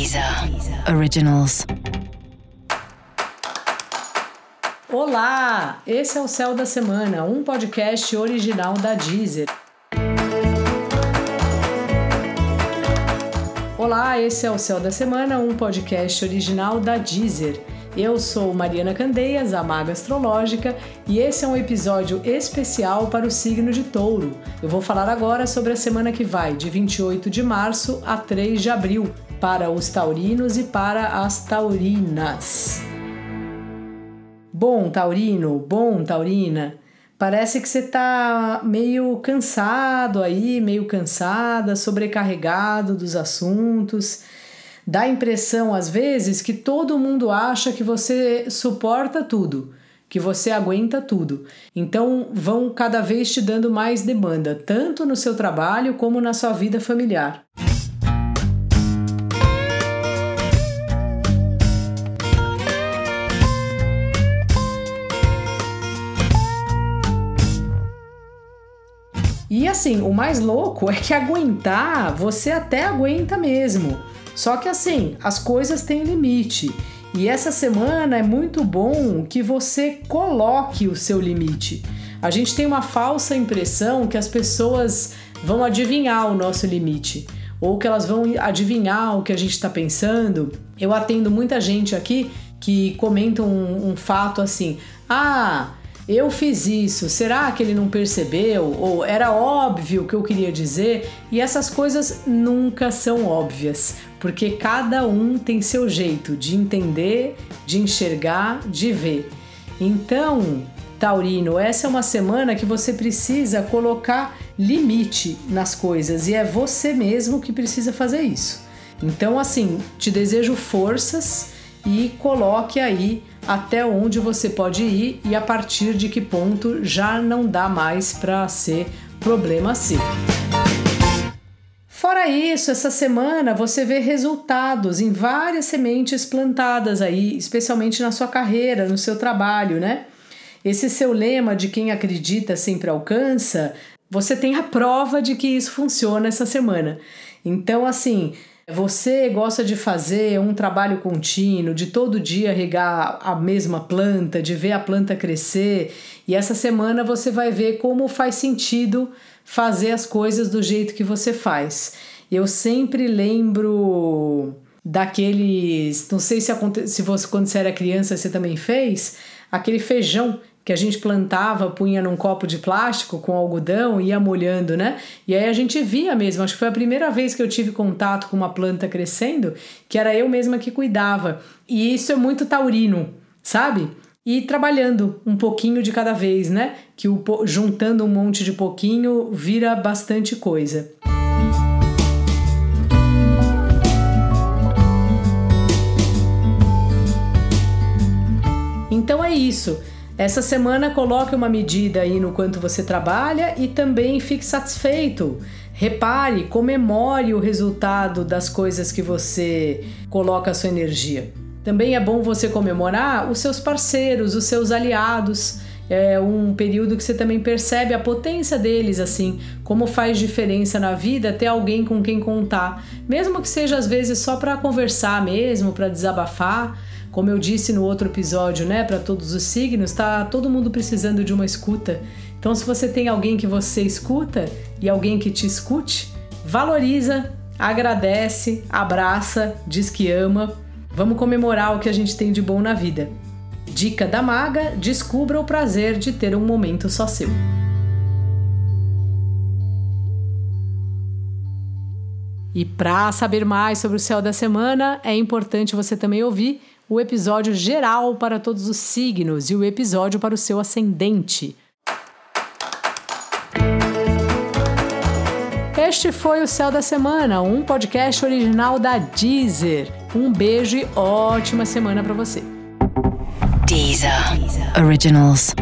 Deezer 0.00 0.24
Originals. 0.96 1.66
Olá, 4.90 5.82
esse 5.86 6.16
é 6.16 6.22
o 6.22 6.26
Céu 6.26 6.54
da 6.54 6.64
Semana, 6.64 7.22
um 7.24 7.44
podcast 7.44 8.16
original 8.16 8.72
da 8.72 8.94
Deezer. 8.94 9.46
Olá, 13.76 14.18
esse 14.18 14.46
é 14.46 14.50
o 14.50 14.56
Céu 14.56 14.80
da 14.80 14.90
Semana, 14.90 15.38
um 15.38 15.54
podcast 15.54 16.24
original 16.24 16.80
da 16.80 16.96
Deezer. 16.96 17.60
Eu 17.94 18.18
sou 18.18 18.54
Mariana 18.54 18.94
Candeias, 18.94 19.52
a 19.52 19.62
Maga 19.62 19.92
Astrológica, 19.92 20.74
e 21.06 21.18
esse 21.18 21.44
é 21.44 21.48
um 21.48 21.56
episódio 21.58 22.22
especial 22.24 23.08
para 23.08 23.26
o 23.26 23.30
signo 23.30 23.70
de 23.70 23.82
Touro. 23.82 24.34
Eu 24.62 24.68
vou 24.70 24.80
falar 24.80 25.10
agora 25.10 25.46
sobre 25.46 25.74
a 25.74 25.76
semana 25.76 26.10
que 26.10 26.24
vai, 26.24 26.54
de 26.54 26.70
28 26.70 27.28
de 27.28 27.42
março 27.42 28.02
a 28.06 28.16
3 28.16 28.62
de 28.62 28.70
abril, 28.70 29.12
para 29.40 29.70
os 29.70 29.88
taurinos 29.88 30.58
e 30.58 30.64
para 30.64 31.22
as 31.22 31.44
taurinas. 31.44 32.82
Bom, 34.52 34.90
taurino, 34.90 35.58
bom, 35.58 36.04
taurina. 36.04 36.76
Parece 37.18 37.60
que 37.60 37.68
você 37.68 37.82
tá 37.82 38.60
meio 38.62 39.16
cansado 39.18 40.22
aí, 40.22 40.60
meio 40.60 40.86
cansada, 40.86 41.74
sobrecarregado 41.74 42.94
dos 42.94 43.16
assuntos 43.16 44.22
Dá 44.90 45.02
a 45.02 45.08
impressão, 45.08 45.72
às 45.72 45.88
vezes, 45.88 46.42
que 46.42 46.52
todo 46.52 46.98
mundo 46.98 47.30
acha 47.30 47.70
que 47.70 47.84
você 47.84 48.50
suporta 48.50 49.22
tudo, 49.22 49.72
que 50.08 50.18
você 50.18 50.50
aguenta 50.50 51.00
tudo. 51.00 51.44
Então, 51.76 52.28
vão 52.32 52.70
cada 52.70 53.00
vez 53.00 53.32
te 53.32 53.40
dando 53.40 53.70
mais 53.70 54.02
demanda, 54.02 54.52
tanto 54.54 55.06
no 55.06 55.14
seu 55.14 55.36
trabalho 55.36 55.94
como 55.94 56.20
na 56.20 56.32
sua 56.32 56.52
vida 56.52 56.80
familiar. 56.80 57.44
E 69.50 69.66
assim, 69.66 70.00
o 70.00 70.14
mais 70.14 70.38
louco 70.38 70.88
é 70.88 70.94
que 70.94 71.12
aguentar, 71.12 72.14
você 72.14 72.52
até 72.52 72.84
aguenta 72.84 73.36
mesmo. 73.36 73.98
Só 74.32 74.56
que 74.56 74.68
assim, 74.68 75.16
as 75.20 75.40
coisas 75.40 75.82
têm 75.82 76.04
limite. 76.04 76.72
E 77.12 77.26
essa 77.26 77.50
semana 77.50 78.16
é 78.16 78.22
muito 78.22 78.62
bom 78.62 79.26
que 79.28 79.42
você 79.42 79.98
coloque 80.06 80.86
o 80.86 80.94
seu 80.94 81.20
limite. 81.20 81.82
A 82.22 82.30
gente 82.30 82.54
tem 82.54 82.64
uma 82.64 82.80
falsa 82.80 83.34
impressão 83.34 84.06
que 84.06 84.16
as 84.16 84.28
pessoas 84.28 85.14
vão 85.42 85.64
adivinhar 85.64 86.30
o 86.30 86.34
nosso 86.34 86.64
limite 86.66 87.26
ou 87.60 87.76
que 87.76 87.88
elas 87.88 88.06
vão 88.06 88.22
adivinhar 88.38 89.18
o 89.18 89.22
que 89.22 89.32
a 89.32 89.36
gente 89.36 89.50
está 89.50 89.68
pensando. 89.68 90.52
Eu 90.78 90.94
atendo 90.94 91.28
muita 91.28 91.60
gente 91.60 91.96
aqui 91.96 92.30
que 92.60 92.94
comenta 92.94 93.42
um, 93.42 93.90
um 93.90 93.96
fato 93.96 94.40
assim: 94.40 94.78
ah, 95.08 95.70
eu 96.16 96.30
fiz 96.30 96.66
isso, 96.66 97.08
será 97.08 97.52
que 97.52 97.62
ele 97.62 97.74
não 97.74 97.88
percebeu? 97.88 98.76
Ou 98.78 99.04
era 99.04 99.32
óbvio 99.32 100.02
o 100.02 100.06
que 100.06 100.14
eu 100.14 100.22
queria 100.22 100.50
dizer? 100.50 101.08
E 101.30 101.40
essas 101.40 101.70
coisas 101.70 102.22
nunca 102.26 102.90
são 102.90 103.26
óbvias, 103.26 103.96
porque 104.18 104.50
cada 104.50 105.06
um 105.06 105.38
tem 105.38 105.62
seu 105.62 105.88
jeito 105.88 106.36
de 106.36 106.56
entender, 106.56 107.36
de 107.64 107.78
enxergar, 107.78 108.60
de 108.66 108.92
ver. 108.92 109.30
Então, 109.80 110.64
Taurino, 110.98 111.58
essa 111.58 111.86
é 111.86 111.90
uma 111.90 112.02
semana 112.02 112.56
que 112.56 112.66
você 112.66 112.92
precisa 112.92 113.62
colocar 113.62 114.36
limite 114.58 115.38
nas 115.48 115.74
coisas 115.74 116.28
e 116.28 116.34
é 116.34 116.44
você 116.44 116.92
mesmo 116.92 117.40
que 117.40 117.52
precisa 117.52 117.92
fazer 117.92 118.22
isso. 118.22 118.62
Então, 119.02 119.38
assim, 119.38 119.78
te 119.96 120.10
desejo 120.10 120.54
forças 120.56 121.59
e 121.86 122.12
coloque 122.18 122.78
aí 122.78 123.22
até 123.46 123.84
onde 123.84 124.18
você 124.18 124.50
pode 124.50 124.82
ir 124.82 125.20
e 125.24 125.34
a 125.34 125.40
partir 125.40 125.94
de 125.94 126.08
que 126.08 126.20
ponto 126.20 126.84
já 126.84 127.20
não 127.20 127.46
dá 127.46 127.68
mais 127.68 128.12
para 128.12 128.46
ser 128.48 128.86
problema 129.18 129.74
seu. 129.74 129.98
Fora 131.88 132.28
isso, 132.28 132.70
essa 132.70 132.90
semana 132.90 133.52
você 133.54 133.84
vê 133.84 133.98
resultados 133.98 135.00
em 135.00 135.12
várias 135.12 135.66
sementes 135.66 136.24
plantadas 136.24 137.02
aí, 137.02 137.36
especialmente 137.36 138.00
na 138.02 138.10
sua 138.10 138.26
carreira, 138.26 138.88
no 138.88 138.96
seu 138.96 139.16
trabalho, 139.18 139.78
né? 139.78 140.06
Esse 140.64 140.88
seu 140.88 141.12
lema 141.12 141.54
de 141.54 141.68
quem 141.68 141.90
acredita 141.90 142.56
sempre 142.56 142.88
alcança, 142.90 143.74
você 144.10 144.34
tem 144.34 144.56
a 144.56 144.62
prova 144.62 145.20
de 145.22 145.34
que 145.34 145.46
isso 145.46 145.70
funciona 145.72 146.26
essa 146.28 146.44
semana. 146.44 146.98
Então, 147.44 147.86
assim, 147.86 148.34
você 148.72 149.28
gosta 149.28 149.64
de 149.64 149.76
fazer 149.76 150.40
um 150.40 150.54
trabalho 150.54 150.98
contínuo, 150.98 151.74
de 151.74 151.86
todo 151.86 152.20
dia 152.20 152.52
regar 152.52 153.18
a 153.22 153.34
mesma 153.34 153.80
planta, 153.80 154.42
de 154.42 154.54
ver 154.54 154.72
a 154.72 154.80
planta 154.80 155.14
crescer, 155.16 155.94
e 156.26 156.34
essa 156.34 156.54
semana 156.54 157.04
você 157.04 157.30
vai 157.30 157.50
ver 157.50 157.78
como 157.78 158.08
faz 158.08 158.36
sentido 158.36 159.10
fazer 159.44 159.90
as 159.90 160.06
coisas 160.06 160.48
do 160.48 160.62
jeito 160.62 160.94
que 160.94 161.04
você 161.04 161.32
faz. 161.32 161.94
Eu 162.30 162.46
sempre 162.46 163.08
lembro 163.08 164.54
daqueles, 164.84 166.08
não 166.10 166.18
sei 166.18 166.40
se, 166.40 166.52
se 166.86 167.02
você 167.02 167.26
quando 167.26 167.46
você 167.46 167.58
era 167.58 167.72
criança 167.72 168.16
você 168.16 168.30
também 168.30 168.56
fez, 168.56 169.16
aquele 169.50 169.78
feijão 169.78 170.40
que 170.64 170.72
a 170.72 170.76
gente 170.76 170.98
plantava, 170.98 171.70
punha 171.70 172.02
num 172.02 172.16
copo 172.16 172.46
de 172.46 172.58
plástico 172.58 173.18
com 173.18 173.32
algodão 173.32 174.00
e 174.00 174.06
ia 174.06 174.20
molhando, 174.20 174.76
né? 174.76 174.98
E 175.26 175.34
aí 175.34 175.48
a 175.48 175.52
gente 175.52 175.82
via 175.82 176.14
mesmo, 176.14 176.42
acho 176.42 176.52
que 176.54 176.58
foi 176.58 176.68
a 176.68 176.72
primeira 176.72 177.10
vez 177.10 177.34
que 177.34 177.42
eu 177.42 177.48
tive 177.48 177.72
contato 177.72 178.28
com 178.28 178.36
uma 178.36 178.50
planta 178.50 178.86
crescendo, 178.86 179.54
que 179.88 179.98
era 179.98 180.14
eu 180.14 180.28
mesma 180.28 180.58
que 180.58 180.70
cuidava. 180.70 181.40
E 181.68 181.94
isso 181.94 182.12
é 182.12 182.16
muito 182.16 182.46
taurino, 182.46 183.14
sabe? 183.42 183.88
E 184.24 184.42
trabalhando 184.42 185.20
um 185.24 185.36
pouquinho 185.36 185.82
de 185.82 185.92
cada 185.92 186.12
vez, 186.12 186.50
né? 186.50 186.74
Que 186.94 187.08
o, 187.08 187.24
juntando 187.44 188.04
um 188.04 188.08
monte 188.08 188.44
de 188.44 188.52
pouquinho 188.52 189.30
vira 189.32 189.74
bastante 189.74 190.36
coisa. 190.36 190.92
Então 198.90 199.24
é 199.24 199.32
isso. 199.32 199.80
Essa 200.18 200.42
semana 200.42 200.90
coloque 200.90 201.34
uma 201.34 201.48
medida 201.48 202.02
aí 202.02 202.20
no 202.20 202.32
quanto 202.32 202.60
você 202.60 202.82
trabalha 202.82 203.54
e 203.56 203.68
também 203.68 204.20
fique 204.20 204.44
satisfeito. 204.44 205.38
Repare, 205.72 206.44
comemore 206.44 207.32
o 207.32 207.40
resultado 207.40 208.24
das 208.24 208.48
coisas 208.48 208.92
que 208.92 209.00
você 209.00 209.82
coloca 210.10 210.50
a 210.50 210.54
sua 210.54 210.68
energia. 210.68 211.32
Também 211.64 211.94
é 211.94 212.00
bom 212.00 212.22
você 212.22 212.48
comemorar 212.48 213.30
os 213.30 213.38
seus 213.38 213.60
parceiros, 213.60 214.34
os 214.34 214.44
seus 214.44 214.70
aliados. 214.70 215.60
É 215.90 216.20
um 216.20 216.54
período 216.54 216.96
que 216.96 217.02
você 217.02 217.12
também 217.12 217.40
percebe 217.40 217.92
a 217.92 217.98
potência 217.98 218.56
deles, 218.56 219.00
assim, 219.00 219.40
como 219.64 219.88
faz 219.88 220.18
diferença 220.18 220.78
na 220.78 220.94
vida 220.94 221.32
ter 221.32 221.48
alguém 221.48 221.84
com 221.84 222.00
quem 222.00 222.20
contar, 222.20 222.86
mesmo 223.08 223.42
que 223.42 223.48
seja 223.48 223.76
às 223.76 223.88
vezes 223.88 224.20
só 224.20 224.36
para 224.36 224.56
conversar 224.56 225.22
mesmo, 225.24 225.72
para 225.72 225.88
desabafar 225.88 226.78
como 227.10 227.28
eu 227.28 227.38
disse 227.38 227.72
no 227.72 227.82
outro 227.82 228.08
episódio, 228.08 228.64
né, 228.66 228.84
para 228.84 228.98
todos 228.98 229.34
os 229.34 229.42
signos, 229.42 229.92
tá 229.92 230.24
todo 230.24 230.48
mundo 230.48 230.70
precisando 230.70 231.24
de 231.24 231.32
uma 231.32 231.44
escuta. 231.44 232.00
Então, 232.38 232.54
se 232.54 232.64
você 232.64 232.88
tem 232.88 233.08
alguém 233.08 233.36
que 233.36 233.46
você 233.46 233.82
escuta 233.82 234.46
e 234.80 234.88
alguém 234.88 235.18
que 235.18 235.30
te 235.30 235.44
escute, 235.44 236.10
valoriza, 236.44 237.32
agradece, 237.58 238.64
abraça, 238.70 239.56
diz 239.66 239.90
que 239.90 240.10
ama. 240.10 240.54
Vamos 240.92 241.18
comemorar 241.18 241.76
o 241.76 241.78
que 241.78 241.88
a 241.88 241.92
gente 241.92 242.16
tem 242.16 242.32
de 242.32 242.40
bom 242.40 242.60
na 242.60 242.72
vida. 242.72 243.10
Dica 243.66 244.06
da 244.06 244.22
maga: 244.22 244.72
descubra 244.76 245.40
o 245.40 245.44
prazer 245.44 245.98
de 245.98 246.12
ter 246.12 246.34
um 246.34 246.44
momento 246.44 246.88
só 246.88 247.06
seu. 247.06 247.28
E 252.54 252.64
para 252.64 253.12
saber 253.12 253.44
mais 253.44 253.78
sobre 253.78 253.96
o 253.96 254.00
céu 254.00 254.20
da 254.20 254.32
semana, 254.32 255.00
é 255.04 255.14
importante 255.14 255.76
você 255.76 255.96
também 255.96 256.22
ouvir 256.22 256.60
o 256.88 257.00
episódio 257.00 257.54
geral 257.54 258.16
para 258.16 258.40
todos 258.40 258.68
os 258.68 258.76
signos 258.76 259.50
e 259.50 259.54
o 259.54 259.62
episódio 259.62 260.18
para 260.18 260.34
o 260.34 260.38
seu 260.38 260.58
ascendente. 260.58 261.56
Este 265.90 266.12
foi 266.12 266.42
o 266.42 266.46
Céu 266.46 266.70
da 266.70 266.82
Semana, 266.82 267.42
um 267.42 267.62
podcast 267.62 268.24
original 268.24 268.78
da 268.78 268.98
Deezer. 268.98 269.88
Um 270.14 270.32
beijo 270.32 270.76
e 270.76 270.84
ótima 270.94 271.64
semana 271.64 272.02
para 272.02 272.14
você. 272.14 272.42
Deezer. 274.00 274.72
Originals. 274.76 275.52